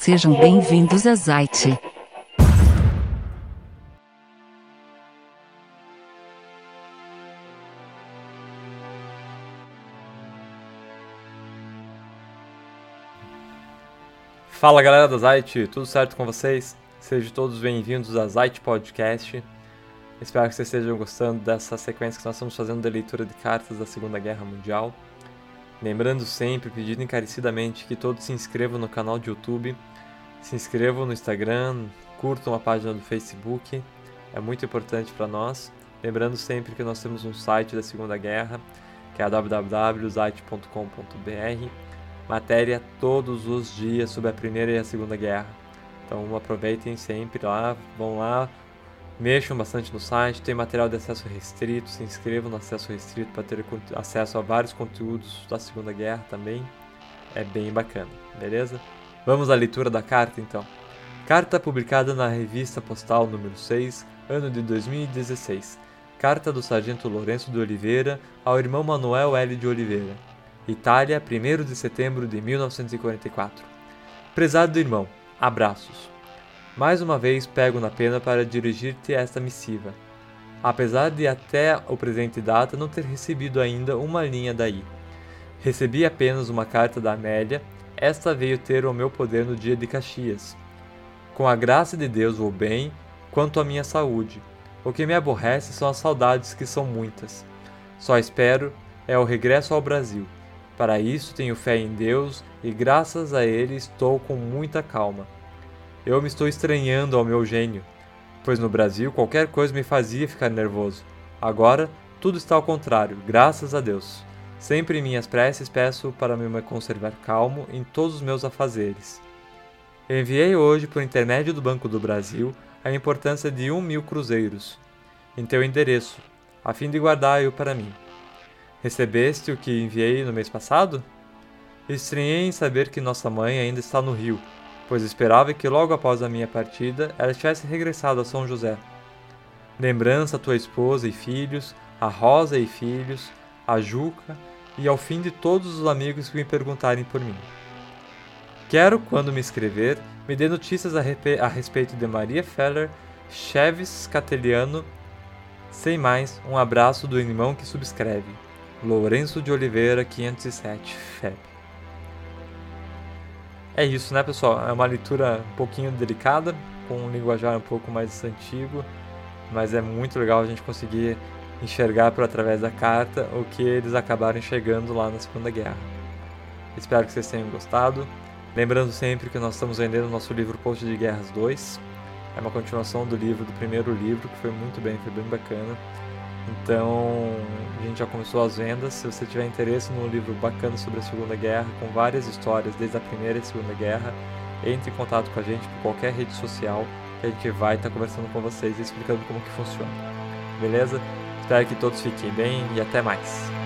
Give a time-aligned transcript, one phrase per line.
[0.00, 1.78] sejam bem-vindos a Zite.
[14.48, 16.74] Fala galera da Zite, tudo certo com vocês?
[16.98, 19.44] Sejam todos bem-vindos a Zite Podcast.
[20.18, 23.78] Espero que vocês estejam gostando dessa sequência que nós estamos fazendo de leitura de cartas
[23.78, 24.94] da Segunda Guerra Mundial.
[25.82, 29.74] Lembrando sempre, pedindo encarecidamente que todos se inscrevam no canal de YouTube,
[30.42, 31.86] se inscrevam no Instagram,
[32.18, 33.82] curtam a página do Facebook,
[34.34, 35.72] é muito importante para nós.
[36.02, 38.60] Lembrando sempre que nós temos um site da Segunda Guerra,
[39.14, 41.68] que é www.zite.com.br,
[42.28, 45.48] matéria todos os dias sobre a Primeira e a Segunda Guerra.
[46.04, 48.50] Então aproveitem sempre lá, vão lá,
[49.20, 53.42] Mexam bastante no site, tem material de acesso restrito, se inscrevam no acesso restrito para
[53.42, 53.62] ter
[53.94, 56.66] acesso a vários conteúdos da Segunda Guerra também.
[57.34, 58.08] É bem bacana,
[58.38, 58.80] beleza?
[59.26, 60.66] Vamos à leitura da carta então.
[61.26, 65.78] Carta publicada na Revista Postal número 6, ano de 2016.
[66.18, 69.54] Carta do Sargento Lourenço de Oliveira ao irmão Manuel L.
[69.54, 70.16] de Oliveira.
[70.66, 73.62] Itália, 1 de setembro de 1944.
[74.34, 75.06] Prezado irmão,
[75.38, 76.08] abraços.
[76.76, 79.92] Mais uma vez pego na pena para dirigir-te esta missiva,
[80.62, 84.84] apesar de até o presente data não ter recebido ainda uma linha daí.
[85.62, 87.60] Recebi apenas uma carta da Amélia,
[87.96, 90.56] esta veio ter o meu poder no dia de Caxias.
[91.34, 92.92] Com a graça de Deus vou bem
[93.32, 94.40] quanto à minha saúde.
[94.84, 97.44] O que me aborrece são as saudades que são muitas.
[97.98, 98.72] Só espero
[99.08, 100.26] é o regresso ao Brasil.
[100.78, 105.26] Para isso tenho fé em Deus e graças a ele estou com muita calma.
[106.04, 107.84] Eu me estou estranhando ao meu gênio,
[108.42, 111.04] pois no Brasil qualquer coisa me fazia ficar nervoso.
[111.42, 114.24] Agora, tudo está ao contrário, graças a Deus.
[114.58, 119.20] Sempre em minhas preces peço para me conservar calmo em todos os meus afazeres.
[120.08, 124.78] Enviei hoje, por intermédio do Banco do Brasil, a importância de um mil cruzeiros,
[125.36, 126.18] em teu endereço,
[126.64, 127.92] a fim de guardar-o para mim.
[128.82, 131.04] Recebeste o que enviei no mês passado?
[131.88, 134.40] Estranhei em saber que nossa mãe ainda está no Rio,
[134.90, 138.76] pois esperava que logo após a minha partida ela tivesse regressado a São José.
[139.78, 143.30] Lembrança a tua esposa e filhos, a Rosa e filhos,
[143.64, 144.36] a Juca
[144.76, 147.36] e ao fim de todos os amigos que me perguntarem por mim.
[148.68, 149.96] Quero, quando me escrever,
[150.26, 151.02] me dê notícias a,
[151.40, 152.90] a respeito de Maria Feller,
[153.30, 154.84] Cheves Cateliano.
[155.70, 158.34] Sem mais, um abraço do irmão que subscreve.
[158.82, 161.49] Lourenço de Oliveira, 507, FEB.
[163.76, 164.68] É isso, né, pessoal?
[164.68, 166.54] É uma leitura um pouquinho delicada,
[166.88, 168.84] com um linguajar um pouco mais antigo,
[169.52, 171.16] mas é muito legal a gente conseguir
[171.62, 175.76] enxergar por através da carta o que eles acabaram enxergando lá na Segunda Guerra.
[176.76, 178.06] Espero que vocês tenham gostado.
[178.56, 181.80] Lembrando sempre que nós estamos vendendo o nosso livro Post de Guerras 2.
[182.36, 185.76] É uma continuação do livro, do primeiro livro, que foi muito bem, foi bem bacana.
[186.48, 187.36] Então,
[187.78, 188.94] a gente já começou as vendas.
[188.94, 192.96] Se você tiver interesse num livro bacana sobre a Segunda Guerra, com várias histórias desde
[192.96, 194.12] a Primeira e Segunda Guerra,
[194.64, 196.84] entre em contato com a gente por qualquer rede social
[197.20, 199.90] que a gente vai estar conversando com vocês e explicando como que funciona.
[200.60, 201.00] Beleza?
[201.40, 203.59] Espero que todos fiquem bem e até mais.